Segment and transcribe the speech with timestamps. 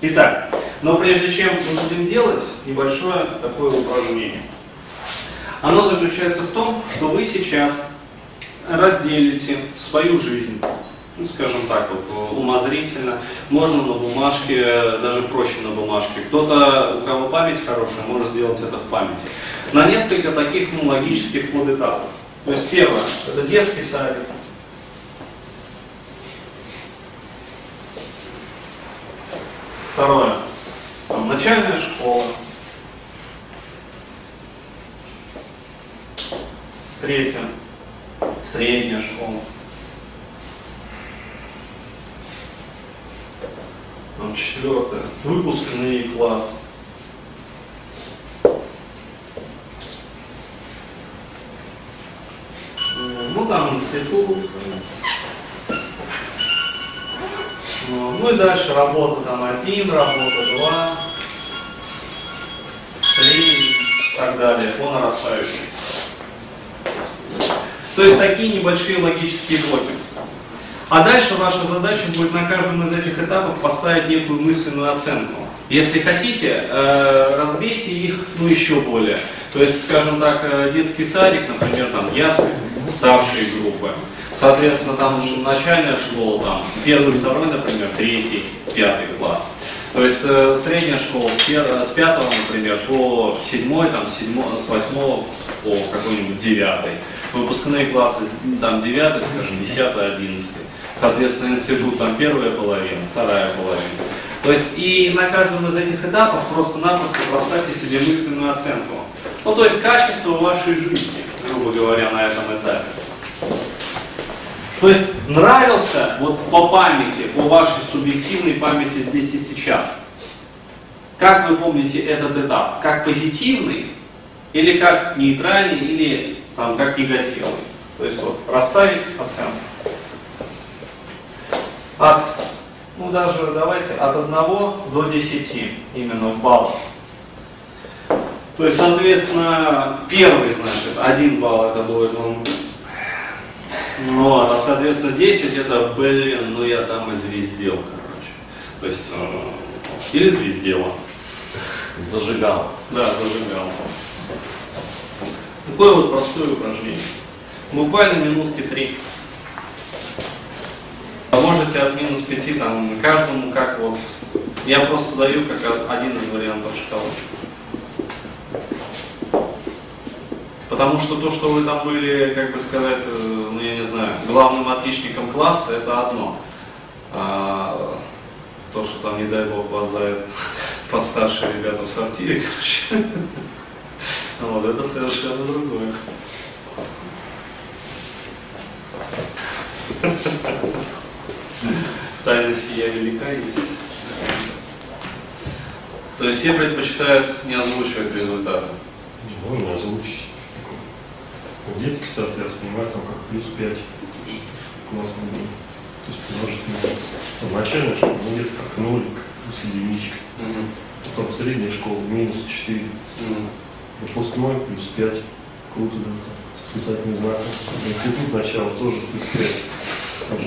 [0.00, 0.50] Итак,
[0.82, 4.42] но прежде чем мы будем делать, небольшое такое упражнение.
[5.60, 7.72] Оно заключается в том, что вы сейчас
[8.70, 10.60] разделите свою жизнь,
[11.16, 13.18] ну, скажем так, вот, умозрительно,
[13.50, 14.62] можно на бумажке,
[14.98, 16.20] даже проще на бумажке.
[16.28, 19.24] Кто-то, у кого память хорошая, может сделать это в памяти.
[19.72, 22.08] На несколько таких ну, логических подэтапов.
[22.44, 24.22] То есть первое, это детский садик.
[29.98, 30.36] Второе,
[31.08, 32.24] там, начальная школа.
[37.00, 37.40] Третье,
[38.52, 39.40] средняя школа.
[44.18, 46.44] Там, четвертое, выпускные класс.
[53.34, 54.48] Ну там институт.
[58.20, 60.90] Ну и дальше работа там один, работа два,
[63.16, 65.68] три и так далее, по нарастающей.
[67.94, 69.92] То есть такие небольшие логические блоки.
[70.90, 75.42] А дальше ваша задача будет на каждом из этих этапов поставить некую мысленную оценку.
[75.68, 79.18] Если хотите, э, разбейте их ну, еще более.
[79.52, 82.46] То есть, скажем так, э, детский садик, например, там ясли,
[82.90, 83.90] старшие группы.
[84.40, 89.42] Соответственно, там уже начальная школа, там первый, второй, например, третий, пятый класс.
[89.92, 95.24] То есть э, средняя школа с пятого, например, по седьмой, там, седьмой, с восьмого
[95.64, 96.92] по какой-нибудь девятый.
[97.32, 98.24] Выпускные классы,
[98.60, 100.62] там, девятый, скажем, десятый, одиннадцатый.
[101.00, 104.04] Соответственно, институт там первая половина, вторая половина.
[104.42, 108.94] То есть и на каждом из этих этапов просто-напросто поставьте себе мысленную оценку.
[109.44, 112.97] Ну, то есть качество вашей жизни, грубо говоря, на этом этапе.
[114.80, 119.96] То есть нравился вот по памяти, по вашей субъективной памяти здесь и сейчас.
[121.18, 122.80] Как вы помните этот этап?
[122.80, 123.86] Как позитивный
[124.52, 127.50] или как нейтральный или там, как негативный?
[127.98, 129.58] То есть вот расставить оценку.
[131.98, 132.22] От,
[132.98, 136.74] ну даже давайте от 1 до 10 именно в баллах.
[138.56, 142.10] То есть, соответственно, первый, значит, один балл это будет
[144.06, 148.32] ну, а соответственно 10 это, блин, ну я там и звездел, короче.
[148.80, 149.42] То есть, э,
[150.12, 150.92] или звездела.
[152.12, 152.72] Зажигал.
[152.90, 153.68] Да, зажигал.
[155.66, 156.98] Такое вот простое упражнение.
[157.72, 158.96] Буквально минутки три.
[161.30, 163.98] А можете от минус 5 там каждому как вот.
[164.66, 165.58] Я просто даю как
[165.90, 167.10] один из вариантов шкалы.
[170.68, 174.12] Потому что то, что вы там были, как бы сказать, э, ну я не знаю,
[174.26, 176.38] главным отличником класса, это одно.
[177.12, 177.96] А
[178.74, 180.26] то, что там, не дай бог, вас за это
[180.90, 182.84] постарше ребята в сортире, короче,
[184.40, 185.92] вот это совершенно другое.
[192.24, 193.56] Тайна сия велика есть.
[196.18, 198.66] То есть все предпочитают не озвучивать результаты.
[199.24, 200.27] Не можно озвучить.
[201.76, 203.76] Детский сад, я воспринимаю там как плюс 5.
[204.90, 205.48] Классно было.
[206.04, 206.98] То есть положительный
[207.40, 210.16] Там начальная школа, ну где-то как нолик, плюс единичка.
[210.38, 210.66] Мгм.
[211.04, 212.80] Потом средняя школа минус 4.
[212.80, 213.48] Мгм.
[214.00, 215.22] Выпускной плюс 5.
[215.74, 217.46] Круто, да, там, с восклицательным знаком.
[217.86, 219.64] Институт начало тоже плюс 5.
[220.28, 220.38] Там,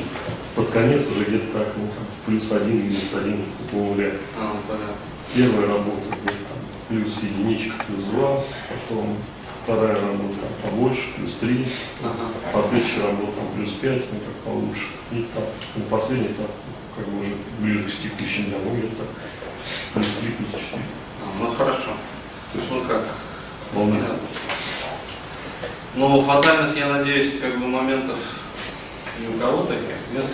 [0.56, 4.12] под конец уже где-то так, ну, там, плюс 1, минус 1 по нуля.
[4.38, 4.96] А, понятно.
[5.34, 9.18] Первая работа где-то там плюс единичка, плюс 2, потом
[9.64, 11.68] вторая работа там, побольше, плюс 3,
[12.04, 12.32] Ага.
[12.54, 14.88] последующая работа там, плюс 5, ну как получше.
[15.12, 15.44] И там,
[15.76, 16.48] ну, последний там,
[16.96, 19.04] как бы уже ближе к текущим ну где-то
[19.94, 20.82] плюс 3, плюс 4.
[20.82, 21.92] А, Ну хорошо.
[22.54, 23.08] То есть ну как?
[23.74, 24.18] Волнистый.
[25.96, 28.18] Ну, фатальных, я надеюсь, как бы моментов
[29.20, 30.26] ни у кого таких, нет?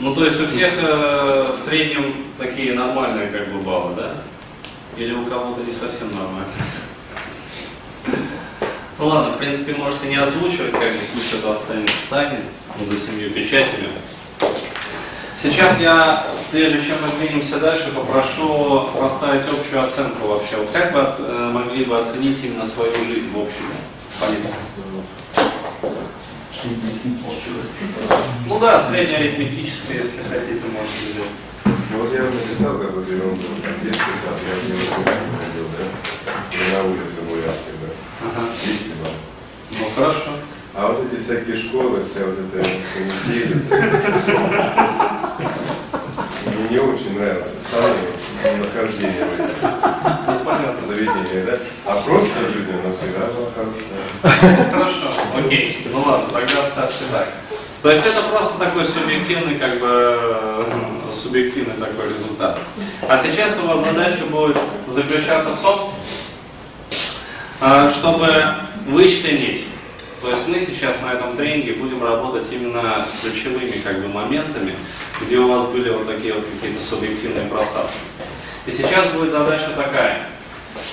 [0.00, 4.14] Ну, то есть у всех э, в среднем такие нормальные как бы баллы, да?
[4.96, 6.46] Или у кого-то не совсем нормально?
[9.02, 12.38] Ну ладно, в принципе, можете не озвучивать, как бы пусть это останется в тайне,
[12.88, 13.88] за семью печатями.
[15.42, 20.54] Сейчас я, прежде чем мы двинемся дальше, попрошу поставить общую оценку вообще.
[20.54, 23.66] Вот как вы оц- э, могли бы оценить именно свою жизнь в общем
[24.20, 24.54] полиции?
[28.46, 31.30] Ну да, среднеарифметическое, если хотите, можете сделать.
[31.90, 35.84] Ну вот я написал как бы ерунду, там детский сад, я не ходил, да?
[36.56, 37.81] И на улице гулял всегда.
[38.22, 38.46] Ага.
[38.64, 39.16] 10 баллов.
[39.72, 40.30] Ну хорошо.
[40.74, 43.62] А вот эти всякие школы, вся вот эта канитель,
[46.46, 51.56] мне не очень нравился сами нахождение в этом заведении, да?
[51.86, 54.70] А просто люди, но всегда была хорошая.
[54.70, 55.86] Хорошо, окей.
[55.92, 57.28] Ну ладно, тогда оставьте так.
[57.82, 60.64] То есть это просто такой субъективный, как бы, э,
[61.22, 62.58] субъективный такой результат.
[63.08, 64.56] А сейчас у вас задача будет
[64.88, 65.91] заключаться в том,
[67.92, 68.56] чтобы
[68.88, 69.64] вычленить.
[70.20, 74.74] То есть мы сейчас на этом тренинге будем работать именно с ключевыми как бы, моментами,
[75.20, 77.96] где у вас были вот такие вот какие-то субъективные просадки.
[78.66, 80.26] И сейчас будет задача такая.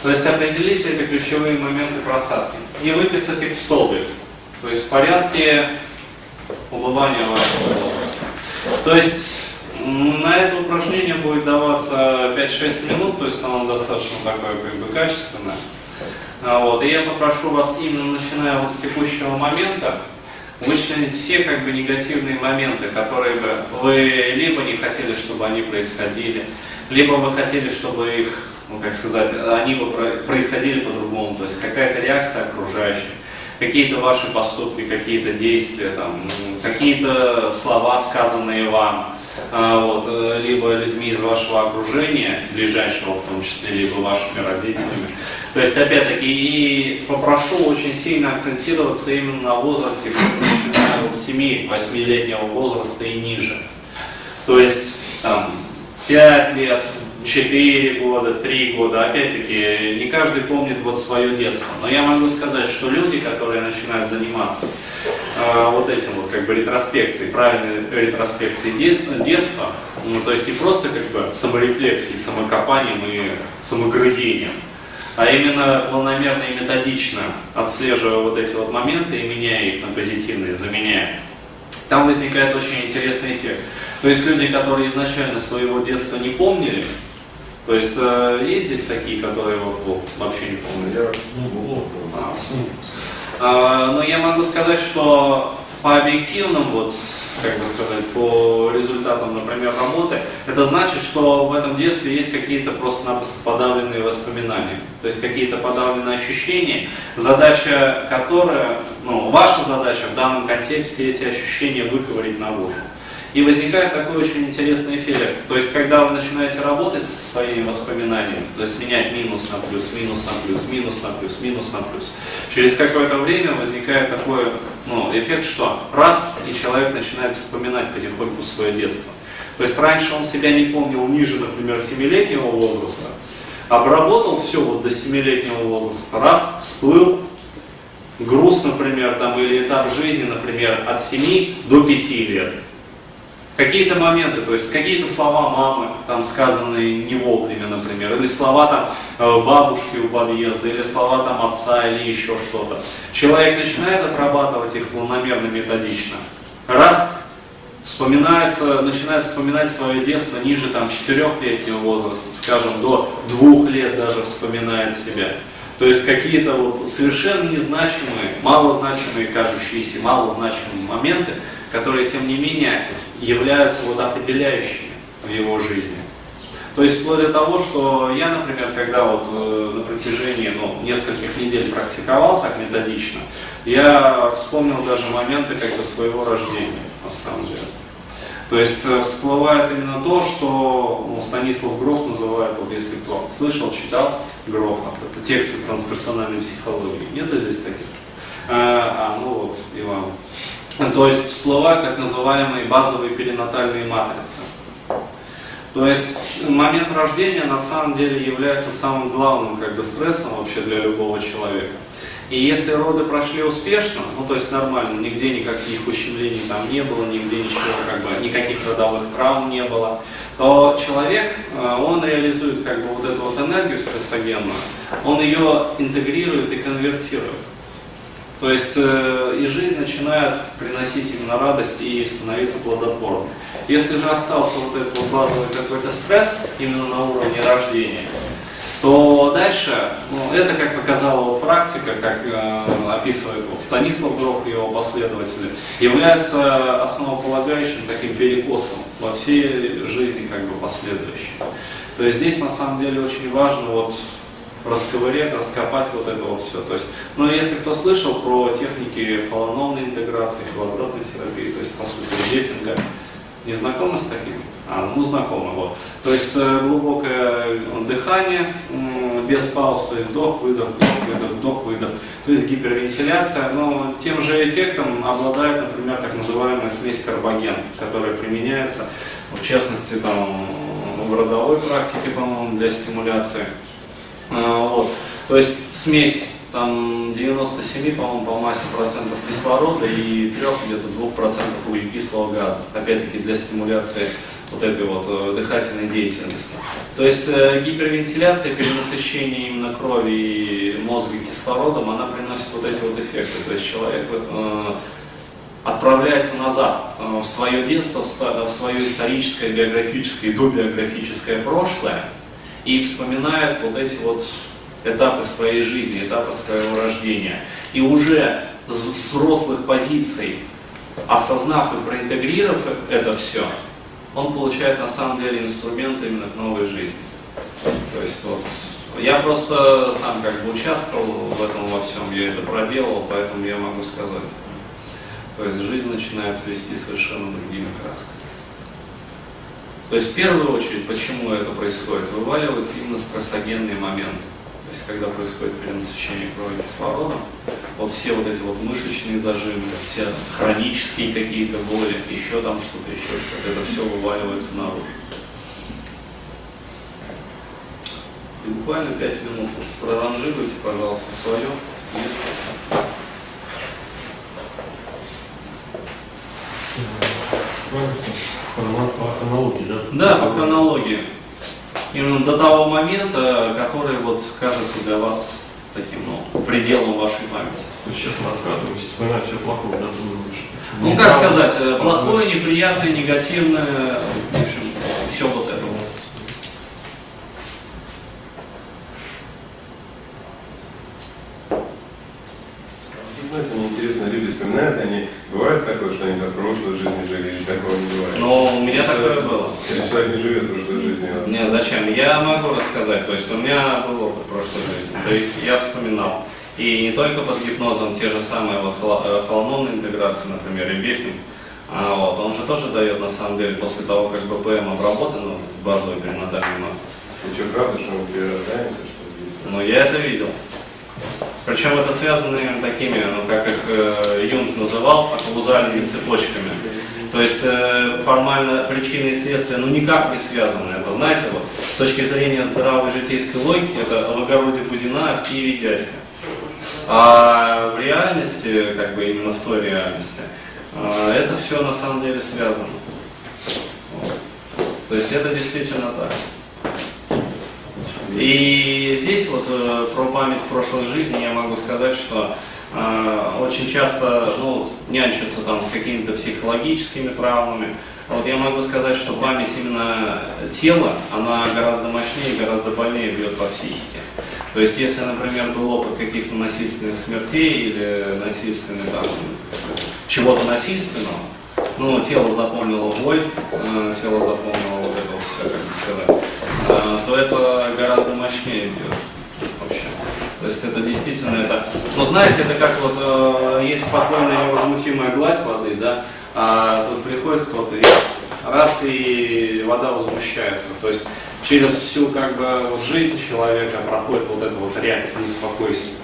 [0.02, 4.08] То есть определить эти ключевые моменты просадки и выписать их в столбик.
[4.62, 5.70] То есть в порядке
[6.72, 8.26] убывания вашего возраста.
[8.84, 9.40] То есть
[9.86, 15.56] на это упражнение будет даваться 5-6 минут, то есть оно достаточно такое как бы качественное.
[16.44, 20.02] А, вот, и я попрошу вас именно начиная вот с текущего момента
[20.62, 23.48] вычленить все как бы негативные моменты, которые бы
[23.82, 26.46] вы либо не хотели, чтобы они происходили,
[26.90, 29.32] либо вы хотели, чтобы их, ну как сказать,
[29.64, 33.10] они бы происходили по-другому, то есть какая-то реакция окружающих,
[33.60, 36.22] какие-то ваши поступки, какие-то действия, там,
[36.62, 39.16] какие-то слова, сказанные вам,
[39.80, 45.10] вот, э, либо людьми из вашего окружения, ближайшего в том числе, либо вашими родителями.
[45.54, 53.04] То есть, опять-таки, и попрошу очень сильно акцентироваться именно на возрасте, начиная с 7-8-летнего возраста
[53.06, 53.58] и ниже.
[54.46, 55.52] То есть, там,
[56.08, 56.86] 5 лет,
[57.26, 61.68] 4 года, 3 года, опять-таки, не каждый помнит вот свое детство.
[61.82, 64.66] Но я могу сказать, что люди, которые начинают заниматься
[65.40, 69.68] э, вот этим вот как бы ретроспекцией, правильной ретроспекцией де- детства,
[70.06, 73.32] ну, то есть не просто как бы саморефлексией, самокопанием и
[73.64, 74.52] самогрызением,
[75.16, 77.22] а именно планомерно и методично
[77.56, 81.20] отслеживая вот эти вот моменты и меняя их на позитивные, заменяя,
[81.90, 83.60] там возникает очень интересный эффект.
[84.02, 86.86] То есть люди, которые изначально своего детства не помнили,
[87.66, 91.16] то есть э, есть здесь такие, которые вот, вообще не помнят?
[92.16, 92.38] А, а,
[93.40, 96.94] но я могу сказать, что по объективным, вот,
[97.42, 102.72] как бы сказать, по результатам, например, работы, это значит, что в этом детстве есть какие-то
[102.72, 110.48] просто-напросто подавленные воспоминания, то есть какие-то подавленные ощущения, задача которая, ну, ваша задача в данном
[110.48, 112.74] контексте эти ощущения выковырить наружу.
[113.34, 115.48] И возникает такой очень интересный эффект.
[115.48, 119.92] То есть, когда вы начинаете работать со своими воспоминаниями, то есть менять минус на плюс,
[119.94, 122.12] минус на плюс, минус на плюс, минус на плюс,
[122.54, 124.46] через какое-то время возникает такой
[124.88, 129.14] ну, эффект, что раз, и человек начинает вспоминать потихоньку свое детство.
[129.58, 133.10] То есть раньше он себя не помнил ниже, например, 7-летнего возраста,
[133.68, 137.22] обработал все вот до 7-летнего возраста, раз, всплыл,
[138.18, 142.54] груз, например, там, или этап жизни, например, от 7 до 5 лет
[143.60, 148.90] какие-то моменты, то есть какие-то слова мамы, там сказанные не вовремя, например, или слова там
[149.20, 152.80] э, бабушки у подъезда, или слова там отца, или еще что-то.
[153.12, 156.16] Человек начинает отрабатывать их планомерно, методично.
[156.68, 157.12] Раз,
[157.84, 164.96] вспоминается, начинает вспоминать свое детство ниже там четырехлетнего возраста, скажем, до двух лет даже вспоминает
[164.96, 165.34] себя.
[165.80, 171.34] То есть какие-то вот совершенно незначимые, малозначимые, кажущиеся малозначимые моменты,
[171.74, 172.88] которые, тем не менее,
[173.22, 174.92] являются вот определяющими
[175.24, 175.98] в его жизни.
[176.76, 181.36] То есть вплоть до того, что я, например, когда вот э, на протяжении ну, нескольких
[181.38, 183.20] недель практиковал так методично,
[183.66, 187.60] я вспомнил даже моменты как бы своего рождения, на самом деле.
[188.50, 193.72] То есть э, всплывает именно то, что ну, Станислав Грох называет, вот если кто слышал,
[193.72, 197.10] читал Гроха, это тексты трансперсональной психологии.
[197.14, 197.88] Нет здесь таких?
[198.48, 200.06] А, а ну вот, Иван.
[200.80, 204.40] То есть всплывают так называемые базовые перинатальные матрицы.
[205.74, 210.80] То есть момент рождения на самом деле является самым главным как бы, стрессом вообще для
[210.80, 211.76] любого человека.
[212.30, 217.06] И если роды прошли успешно, ну то есть нормально, нигде никаких ущемлений там не было,
[217.06, 220.02] нигде ничего, как бы, никаких родовых травм не было,
[220.38, 224.54] то человек, э, он реализует как бы вот эту вот энергию стрессогенную,
[225.04, 227.49] он ее интегрирует и конвертирует.
[228.40, 233.28] То есть э, и жизнь начинает приносить именно радость и становиться плодотворной.
[233.68, 238.08] Если же остался вот этот вот базовый какой-то стресс именно на уровне рождения,
[238.82, 244.52] то дальше, ну, это, как показала вот практика, как э, описывает вот Станислав Грох и
[244.52, 251.34] его последователи, является основополагающим таким перекосом во всей жизни как бы последующей.
[251.98, 253.96] То есть здесь на самом деле очень важно вот
[254.66, 256.62] расковырять, раскопать вот это вот все.
[256.62, 256.88] То есть,
[257.18, 262.76] ну, если кто слышал про техники холономной интеграции, квадратной терапии, то есть, по сути, репинга,
[263.46, 264.42] Не знакомы с таким?
[264.68, 265.78] А, ну знакомы, вот.
[266.04, 268.54] То есть э, глубокое дыхание,
[269.28, 271.90] без пауз, то есть вдох, выдох, вдох, выдох, вдох, выдох.
[272.26, 278.88] То есть гипервентиляция, но тем же эффектом обладает, например, так называемая смесь карбоген, которая применяется,
[279.32, 280.46] в частности, там,
[281.08, 283.46] в родовой практике, по-моему, для стимуляции.
[284.32, 284.90] А, вот.
[285.28, 291.68] То есть смесь там 97, по-моему, по массе процентов кислорода и 3 где-то 2 процентов
[291.68, 292.58] углекислого газа.
[292.74, 294.08] Опять-таки для стимуляции
[294.52, 296.56] вот этой вот э, дыхательной деятельности.
[296.98, 302.98] То есть э, гипервентиляция, перенасыщение именно крови и мозга кислородом, она приносит вот эти вот
[302.98, 303.44] эффекты.
[303.46, 304.74] То есть человек э,
[305.64, 312.06] отправляется назад э, в свое детство, в свое историческое, биографическое и добиографическое прошлое
[312.66, 314.26] и вспоминает вот эти вот
[314.84, 317.42] этапы своей жизни, этапы своего рождения.
[317.74, 320.40] И уже с взрослых позиций,
[321.08, 323.46] осознав и проинтегрировав это все,
[324.16, 326.94] он получает на самом деле инструменты именно к новой жизни.
[327.64, 328.40] То есть вот
[329.00, 333.58] я просто сам как бы участвовал в этом во всем, я это проделал, поэтому я
[333.58, 334.24] могу сказать.
[335.38, 338.19] То есть жизнь начинает цвести совершенно другими красками.
[339.90, 344.22] То есть в первую очередь, почему это происходит, вываливается именно стрессогенные моменты.
[344.68, 347.22] То есть когда происходит перенасыщение крови кислородом,
[347.80, 350.06] вот все вот эти вот мышечные зажимы, все
[350.38, 354.86] хронические какие-то боли, еще там что-то, еще что-то, это все вываливается наружу.
[358.46, 359.50] И буквально 5 минут
[359.82, 361.48] проранжируйте, пожалуйста, свое
[361.96, 362.22] место.
[368.60, 369.76] По хронологии, да?
[369.94, 371.00] Да, по хронологии.
[371.94, 375.34] Именно до того момента, который вот кажется для вас
[375.74, 377.64] таким, ну, пределом вашей памяти.
[377.86, 379.88] То есть сейчас мы откатываемся, вспоминаем все плохое, да?
[380.82, 384.00] Ну, как сказать, э, плохое, неприятное, негативное,
[384.32, 384.62] в общем,
[385.12, 385.80] все вот это вот.
[393.32, 397.44] Знаете, мне интересно, люди вспоминают, они бывает такое, что они в прошлой жизни жили, или
[397.44, 398.20] такого не бывает?
[398.20, 399.52] Но у меня такое было.
[399.70, 401.94] Или человек не живет в прошлой жизни, а Не, зачем?
[401.94, 403.06] Я могу рассказать.
[403.06, 404.98] То есть у меня был опыт прошлой жизни.
[405.08, 406.26] То есть я вспоминал.
[406.60, 408.76] И не только под гипнозом, те же самые вот
[409.06, 411.14] э, холононные интеграции, например, и Бехин,
[411.72, 415.38] а вот, он же тоже дает, на самом деле, после того, как БПМ обработан, ну,
[415.64, 417.00] базовый перинатальный матриц.
[417.24, 419.34] И что, правда, что мы перерождаемся, что здесь?
[419.50, 420.28] Ну, я это видел.
[421.46, 426.52] Причем это связано именно такими, ну, как их э, Юнг называл, каузальными цепочками.
[427.14, 430.72] То есть э, формально причины и следствия ну, никак не связаны.
[430.72, 435.24] Это, знаете, вот, с точки зрения здравой житейской логики, это в огороде Бузина, а в
[435.24, 435.94] Киеве дядька.
[436.92, 440.22] А в реальности, как бы именно в той реальности,
[440.74, 442.66] э, это все на самом деле связано.
[444.90, 447.20] То есть это действительно так.
[448.12, 452.36] И здесь вот э, про память прошлой жизни я могу сказать, что
[452.74, 457.76] э, очень часто ну, нянчатся там с какими-то психологическими травмами.
[458.08, 463.46] Вот я могу сказать, что память именно тела, она гораздо мощнее, гораздо больнее бьет по
[463.46, 464.00] психике.
[464.54, 469.06] То есть, если, например, был опыт каких-то насильственных смертей или насильственных там,
[470.08, 471.20] чего-то насильственного,
[471.78, 476.24] ну, тело запомнило боль, э, тело запомнило вот это все, как бы сказать,
[476.68, 478.98] э, то это гораздо мощнее бьет
[479.62, 479.84] вообще.
[480.42, 481.68] То есть это действительно это.
[481.96, 487.44] Но знаете, это как вот э, есть спокойная невозмутимая гладь воды, да, а тут приходит
[487.44, 487.84] кто-то и
[488.46, 490.68] раз и вода возмущается.
[490.82, 491.06] То есть
[491.50, 495.96] через всю как бы вот жизнь человека проходит вот это вот ряд неспокойствия.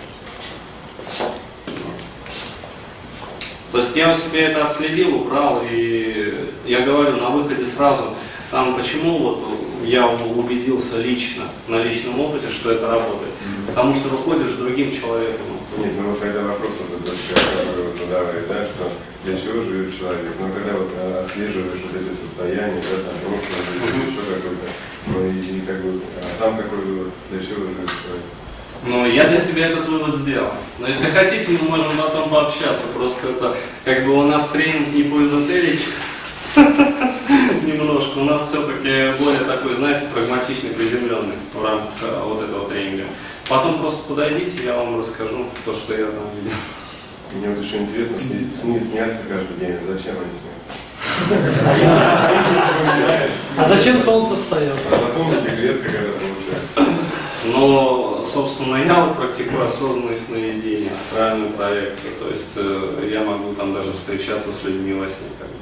[3.72, 8.16] То есть я у себя это отследил, убрал, и я говорю на выходе сразу,
[8.50, 9.44] там почему вот
[9.84, 13.34] я убедился лично, на личном опыте, что это работает.
[13.68, 15.46] Потому что выходишь с другим человеком.
[15.77, 18.91] Нет, ну вот когда вопрос вот этот который вы задавали, да, что
[19.25, 24.08] для чего живет человек, но когда вот э, отслеживаешь вот эти состояния, да, там прошлое,
[24.08, 24.67] еще какой-то,
[25.08, 28.25] ну и, и как бы, а там какой вывод, для чего живет человек?
[28.88, 30.51] Ну, я для себя этот вывод сделал.
[30.77, 32.84] Но если хотите, мы можем потом пообщаться.
[32.96, 35.86] Просто это, как бы у нас тренинг не по эзотерике.
[36.55, 38.20] Немножко.
[38.20, 43.05] У нас все-таки более такой, знаете, прагматичный, приземленный в рамках э, вот этого тренинга.
[43.48, 46.56] Потом просто подойдите, я вам расскажу то, что я там видел.
[47.34, 50.56] Мне вот еще интересно, сны, сны снятся каждый день, зачем они снятся?
[53.58, 54.78] А зачем солнце встает?
[54.92, 57.04] А потом регрет какая-то получается.
[57.46, 62.14] Но, собственно, я вот практикую осознанное сновидение, астральную проекцию.
[62.20, 65.30] То есть э, я могу там даже встречаться с людьми во сне.
[65.40, 65.56] Как бы.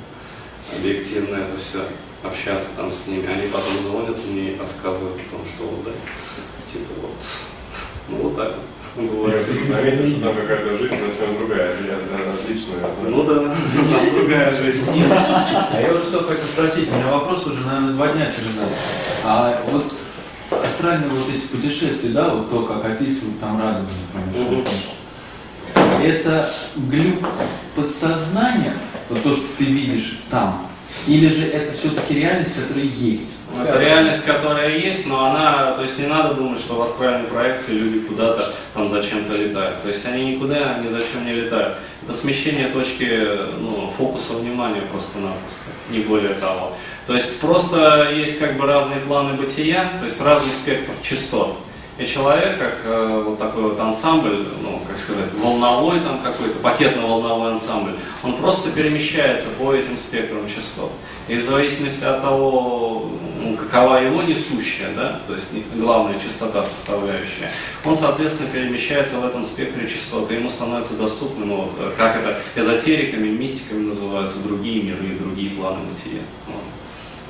[0.78, 1.86] объективно это все,
[2.24, 3.28] общаться там с ними.
[3.28, 5.92] Они потом звонят мне и рассказывают о том, что вот, да,
[6.72, 7.12] типа вот,
[8.10, 8.64] ну вот так вот.
[8.96, 9.48] Я Бывает.
[9.48, 12.78] заметил, что там какая-то жизнь совсем другая, отличная.
[13.08, 14.86] Ну да, у нас другая жизнь.
[15.10, 18.70] А я вот что хочу спросить, у меня вопрос уже, наверное, два дня чередовал.
[19.24, 19.94] А вот
[20.64, 24.66] астральные вот эти путешествия, да, вот то, как описывают там радугу, например,
[26.04, 27.28] это глюк
[27.76, 28.74] подсознания,
[29.10, 30.68] вот то, что ты видишь там,
[31.08, 33.33] или же это все-таки реальность, которая есть?
[33.62, 37.74] Это реальность, которая есть, но она, то есть не надо думать, что в астральной проекции
[37.74, 39.82] люди куда-то там зачем-то летают.
[39.84, 41.78] То есть они никуда ни зачем не летают.
[42.04, 43.22] Это смещение точки
[43.60, 46.74] ну, фокуса внимания просто-напросто, не более того.
[47.06, 51.58] То есть просто есть как бы разные планы бытия, то есть разный спектр частот.
[52.00, 57.52] И человек, как э, вот такой вот ансамбль, ну, как сказать, волновой там какой-то, пакетно-волновой
[57.52, 57.92] ансамбль,
[58.24, 60.92] он просто перемещается по этим спектрам частот.
[61.28, 63.12] И в зависимости от того,
[63.44, 67.52] ну, какова его несущая, да, то есть главная частота составляющая,
[67.84, 72.16] он, соответственно, перемещается в этом спектре частот, и ему становится доступным, ну, вот, э, как
[72.16, 76.22] это эзотериками, мистиками называются, другие миры и другие планы бытия.
[76.48, 76.64] Вот.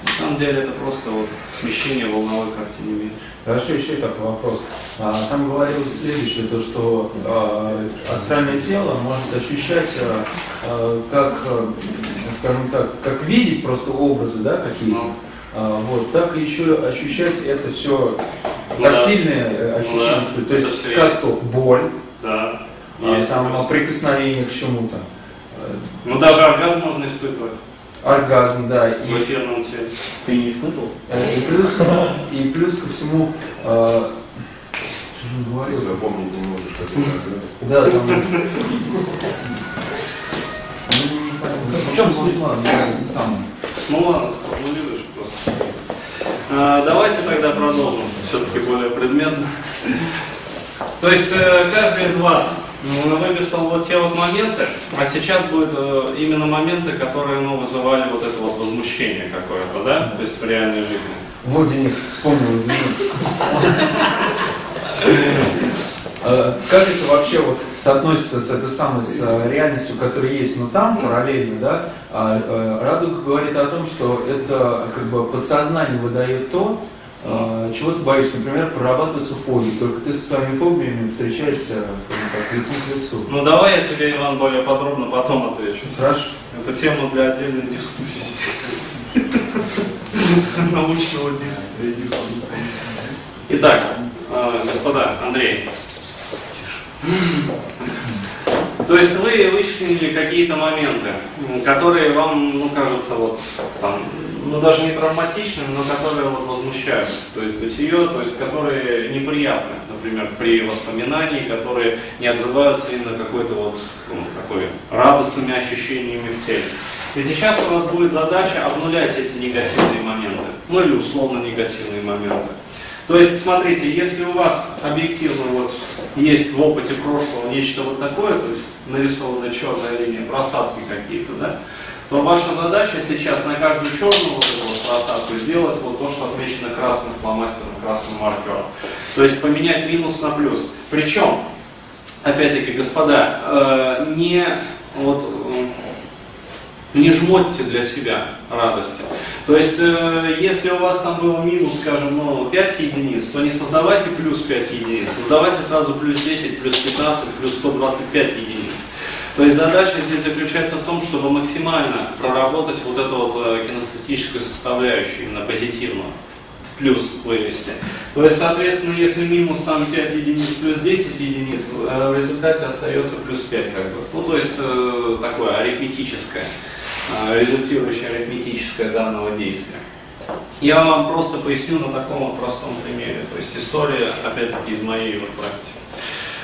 [0.06, 1.30] На самом деле это просто вот
[1.60, 3.14] смещение волновой картины мира.
[3.46, 4.62] Хорошо, еще такой вопрос.
[5.00, 10.26] А, Там говорилось следующее, то, что а, астральное тело может ощущать, а,
[10.66, 11.74] а, как, а,
[12.40, 15.14] скажем так, как видеть просто образы, да, какие-то, Ну.
[15.56, 18.18] Вот, так и еще ощущать это все
[18.80, 18.92] да.
[18.92, 21.22] тактильные э, Ну ощущения, да, то есть это всё как есть.
[21.22, 21.90] то боль,
[22.22, 22.62] Да.
[23.02, 23.68] а, Есть там такое.
[23.68, 24.98] прикосновение к чему-то,
[25.58, 25.74] э,
[26.06, 27.54] Ну даже оргазм можно испытывать
[28.04, 29.90] оргазм, да, и в эфирном теле.
[30.26, 30.90] Ты не испытывал?
[31.10, 31.70] Э, И плюс,
[32.32, 33.32] и плюс ко всему,
[33.64, 34.10] э,
[34.74, 35.82] что же он говорил?
[35.82, 36.90] Запомнить не можешь, как.
[37.70, 38.02] Да, там...
[38.08, 39.00] Ну.
[41.72, 42.42] В чем?
[42.42, 43.46] Ладно, я не сам.
[43.90, 45.52] Ну ладно, сформулируешь просто.
[46.52, 49.48] А, давайте тогда продолжим, все-таки более предметно.
[51.02, 55.74] То есть э, каждый из вас ну, выписал вот те вот моменты, а сейчас будут
[55.76, 60.46] э, именно моменты, которые ну, вызывали вот это вот возмущение какое-то, да, то есть в
[60.46, 61.00] реальной жизни.
[61.46, 63.12] Вот, Денис, вспомнил, извините.
[66.26, 70.68] Э, Как это вообще вот соотносится с этой самой с э, реальностью, которая есть, но
[70.68, 71.90] там параллельно, да?
[72.12, 76.82] А, э, Радуга говорит о том, что это как бы подсознание выдает то,
[77.78, 78.38] чего ты боишься.
[78.40, 79.72] Например, прорабатываются фобии.
[79.80, 83.26] Только ты со своими фобиями встречаешься, скажем так, лицом к лицу.
[83.30, 85.86] Ну давай я тебе, Иван, более подробно потом отвечу.
[85.98, 86.24] Хорошо?
[86.68, 88.24] Это тема для отдельной дискуссии.
[90.74, 92.46] Научного дис- дискуссии.
[93.50, 93.86] Итак,
[94.66, 95.70] господа, Андрей.
[98.88, 101.10] То есть вы вычленили какие-то моменты,
[101.64, 103.40] которые вам, ну, кажется, вот
[103.82, 104.04] там,
[104.46, 107.10] ну, даже не травматичными, но которые вот возмущают.
[107.34, 113.54] То есть бытие, то есть которые неприятны, например, при воспоминании, которые не отзываются именно какой-то
[113.54, 116.64] вот, ну, такой радостными ощущениями в теле.
[117.16, 122.54] И сейчас у вас будет задача обнулять эти негативные моменты, ну или условно негативные моменты.
[123.08, 125.74] То есть, смотрите, если у вас объективно вот
[126.16, 131.60] есть в опыте прошлого нечто вот такое, то есть нарисованная черная линия, просадки какие-то, да,
[132.10, 136.26] то ваша задача сейчас на каждую черную вот эту вот просадку сделать вот то, что
[136.26, 138.66] отмечено красным фломастером, красным маркером.
[139.16, 140.60] То есть поменять минус на плюс.
[140.92, 141.40] Причем,
[142.24, 144.46] опять-таки, господа, э, не
[144.96, 145.43] вот
[146.94, 149.02] не жмотьте для себя радости.
[149.48, 153.52] То есть, э, если у вас там был минус, скажем, ну, 5 единиц, то не
[153.52, 158.74] создавайте плюс 5 единиц, создавайте сразу плюс 10, плюс 15, плюс 125 единиц.
[159.36, 164.44] То есть задача здесь заключается в том, чтобы максимально проработать вот эту вот э, кинестетическую
[164.44, 166.06] составляющую, именно позитивную,
[166.72, 167.72] в плюс вывести.
[168.14, 173.16] То есть, соответственно, если минус там 5 единиц плюс 10 единиц, э, в результате остается
[173.16, 174.02] плюс 5 как бы.
[174.14, 176.46] Ну, то есть такое арифметическое,
[177.12, 179.80] э, результирующее арифметическое данного действия.
[180.62, 183.26] Я вам просто поясню на таком простом примере.
[183.32, 185.80] То есть история, опять-таки, из моей вот практики.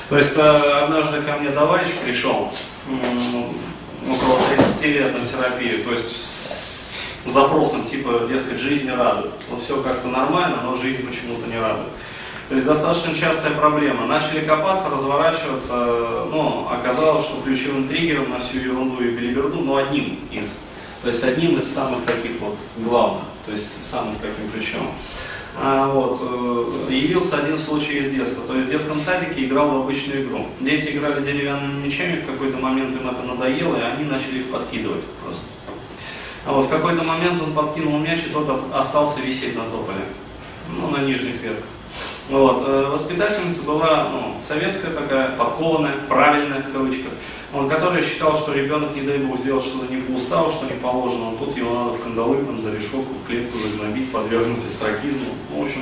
[0.09, 2.51] То есть э, однажды ко мне товарищ пришел,
[4.07, 6.15] около 30 лет на терапию, то есть
[7.25, 9.33] с запросом типа, дескать, жизнь не радует.
[9.49, 11.89] Вот все как-то нормально, но жизнь почему-то не радует.
[12.49, 14.07] То есть достаточно частая проблема.
[14.07, 15.75] Начали копаться, разворачиваться,
[16.31, 20.53] но оказалось, что ключевым триггером на всю ерунду и белиберду, ну, одним из.
[21.03, 24.89] То есть одним из самых таких вот главных, то есть самым таким ключевым.
[25.61, 28.43] А, вот, э, явился один случай из детства.
[28.47, 30.47] То есть в детском садике играл в обычную игру.
[30.59, 35.03] Дети играли деревянными мячами, в какой-то момент им это надоело, и они начали их подкидывать
[35.23, 35.43] просто.
[36.45, 40.05] А вот в какой-то момент он подкинул мяч, и тот от- остался висеть на тополе,
[40.75, 41.65] ну, на нижних ветках.
[42.29, 42.63] Вот.
[42.65, 47.11] э, Воспитательница была ну, советская такая, подкованная, правильная в кавычках,
[47.51, 50.79] вот, которая считала, что ребенок, не дай бог, сделал что-то не по уставу, что не
[50.79, 55.33] положено, тут его надо в кандалы, там, за решетку, в клетку загнобить, подвергнуть эстракизму.
[55.49, 55.81] Ну, в общем,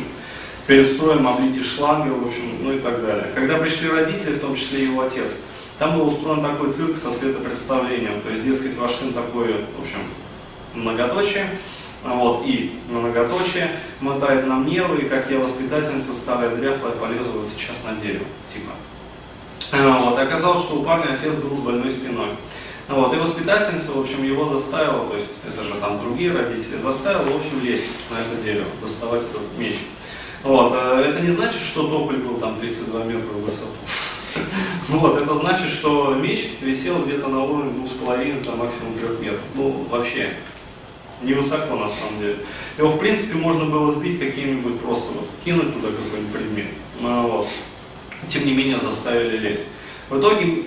[0.67, 3.27] перед строем облить из шланга, в общем, ну и так далее.
[3.35, 5.31] Когда пришли родители, в том числе его отец,
[5.79, 9.99] там был устроен такой цирк со светопредставлением, то есть, дескать, ваш сын такой, в общем,
[10.73, 11.49] многоточие,
[12.03, 17.77] вот, и многоточие мотает нам нервы, и как я воспитательница старая дряхлая полезу вот сейчас
[17.85, 18.71] на дерево, типа.
[19.73, 22.29] А, Вот, оказалось, что у парня отец был с больной спиной.
[22.87, 27.23] Вот, и воспитательница, в общем, его заставила, то есть это же там другие родители, заставила,
[27.23, 29.75] в общем, лезть на это дерево, доставать этот меч.
[30.43, 33.71] Вот, э, это не значит, что тополь был там 32 метра в высоту.
[34.87, 39.19] Вот, это значит, что меч висел где-то на уровне двух с половиной, там максимум трех
[39.19, 39.41] метров.
[39.55, 40.33] Ну, вообще,
[41.21, 42.37] невысоко на самом деле.
[42.77, 46.67] Его, в принципе, можно было сбить каким-нибудь просто вот, кинуть туда какой-нибудь предмет.
[46.99, 47.47] Ну, вот.
[48.27, 49.63] Тем не менее, заставили лезть.
[50.09, 50.63] В итоге,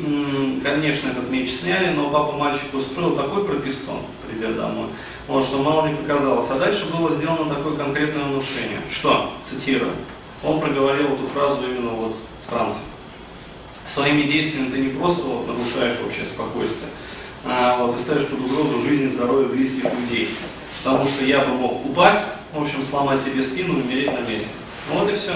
[0.62, 4.88] конечно, этот меч сняли, но папа мальчику устроил такой пропискон, придя домой,
[5.26, 6.46] вот, что мало не показалось.
[6.50, 8.80] А дальше было сделано такое конкретное внушение.
[8.90, 9.32] Что?
[9.42, 9.92] Цитирую.
[10.44, 12.80] Он проговорил эту фразу именно вот в трансе.
[13.86, 16.99] Своими действиями ты не просто вот, нарушаешь общее спокойствие, а
[17.44, 20.31] вот, и ставишь под угрозу жизнь и здоровье близких людей.
[20.83, 24.48] Потому что я бы мог упасть, в общем, сломать себе спину и умереть на месте.
[24.92, 25.33] Вот и все.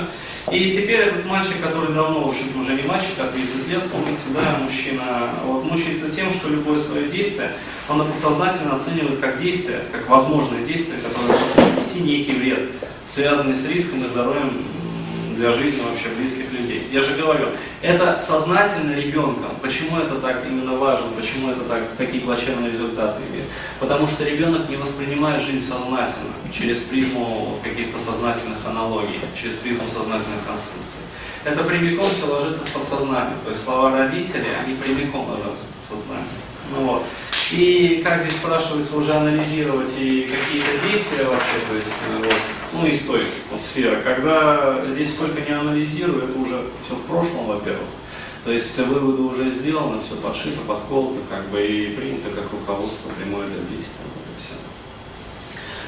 [0.51, 4.21] И теперь этот мальчик, который давно, в общем уже не мальчик, а 30 лет, помните,
[4.35, 7.51] да, мужчина, вот, мучается тем, что любое свое действие,
[7.89, 11.39] он подсознательно оценивает как действие, как возможное действие, которое
[11.73, 12.71] принести некий вред,
[13.07, 14.65] связанный с риском и здоровьем
[15.37, 16.87] для жизни вообще близких людей.
[16.91, 17.49] Я же говорю,
[17.83, 19.51] это сознательно ребенком.
[19.61, 23.47] Почему это так именно важно, почему это так, такие плачевные результаты имеет?
[23.81, 30.45] Потому что ребенок не воспринимает жизнь сознательно, через призму каких-то сознательных аналогий, через призму сознательных
[30.47, 31.03] конструкций.
[31.45, 33.37] Это прямиком все ложится в подсознание.
[33.45, 36.25] То есть слова родителей, они прямиком ложатся в подсознание.
[36.71, 37.03] Ну, вот.
[37.53, 42.35] И как здесь спрашивается уже анализировать и какие-то действия вообще, то есть э, вот,
[42.75, 47.47] ну из той вот, сферы, когда здесь сколько не анализирую, это уже все в прошлом,
[47.47, 47.87] во-первых.
[48.45, 53.47] То есть выводы уже сделаны, все подшито, подколото, как бы и принято как руководство прямое
[53.47, 54.05] для действия.
[54.05, 54.55] Вот и все.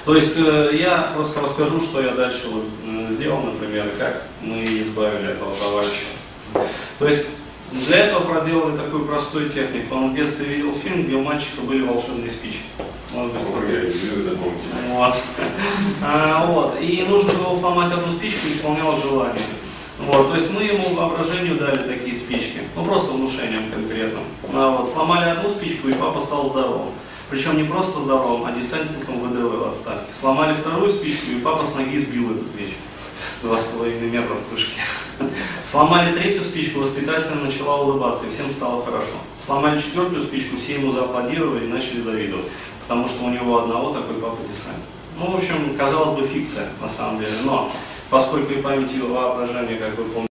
[0.07, 2.65] То есть э, я просто расскажу, что я дальше вот,
[3.11, 6.07] сделал, например, и как мы избавили этого товарища.
[6.99, 7.27] То есть
[7.73, 9.97] для этого проделали такую простую технику.
[9.97, 12.63] Он в детстве видел фильм, где у мальчика были волшебные спички.
[13.13, 15.17] Может быть, я вот.
[16.03, 16.81] А, вот.
[16.81, 19.43] И нужно было сломать одну спичку, и исполнялось желание.
[19.99, 20.29] Вот.
[20.29, 22.61] То есть мы ему воображению дали такие спички.
[22.75, 24.25] Ну просто внушением конкретным.
[24.53, 24.89] А, вот.
[24.89, 26.93] Сломали одну спичку, и папа стал здоровым.
[27.31, 30.13] Причем не просто здоровым, а десантником ВДВ в отставке.
[30.21, 32.71] Сломали вторую спичку, и папа с ноги сбил этот меч.
[33.43, 34.81] Два с половиной метра в прыжке.
[35.77, 39.13] Сломали третью спичку, воспитательница начала улыбаться, и всем стало хорошо.
[39.45, 42.47] Сломали четвертую спичку, все ему зааплодировали и начали завидовать,
[42.81, 44.83] потому что у него одного такой папа десант.
[45.19, 47.71] Ну, в общем, казалось бы, фикция на самом деле, но
[48.09, 50.25] поскольку и память и воображение, как вы помните,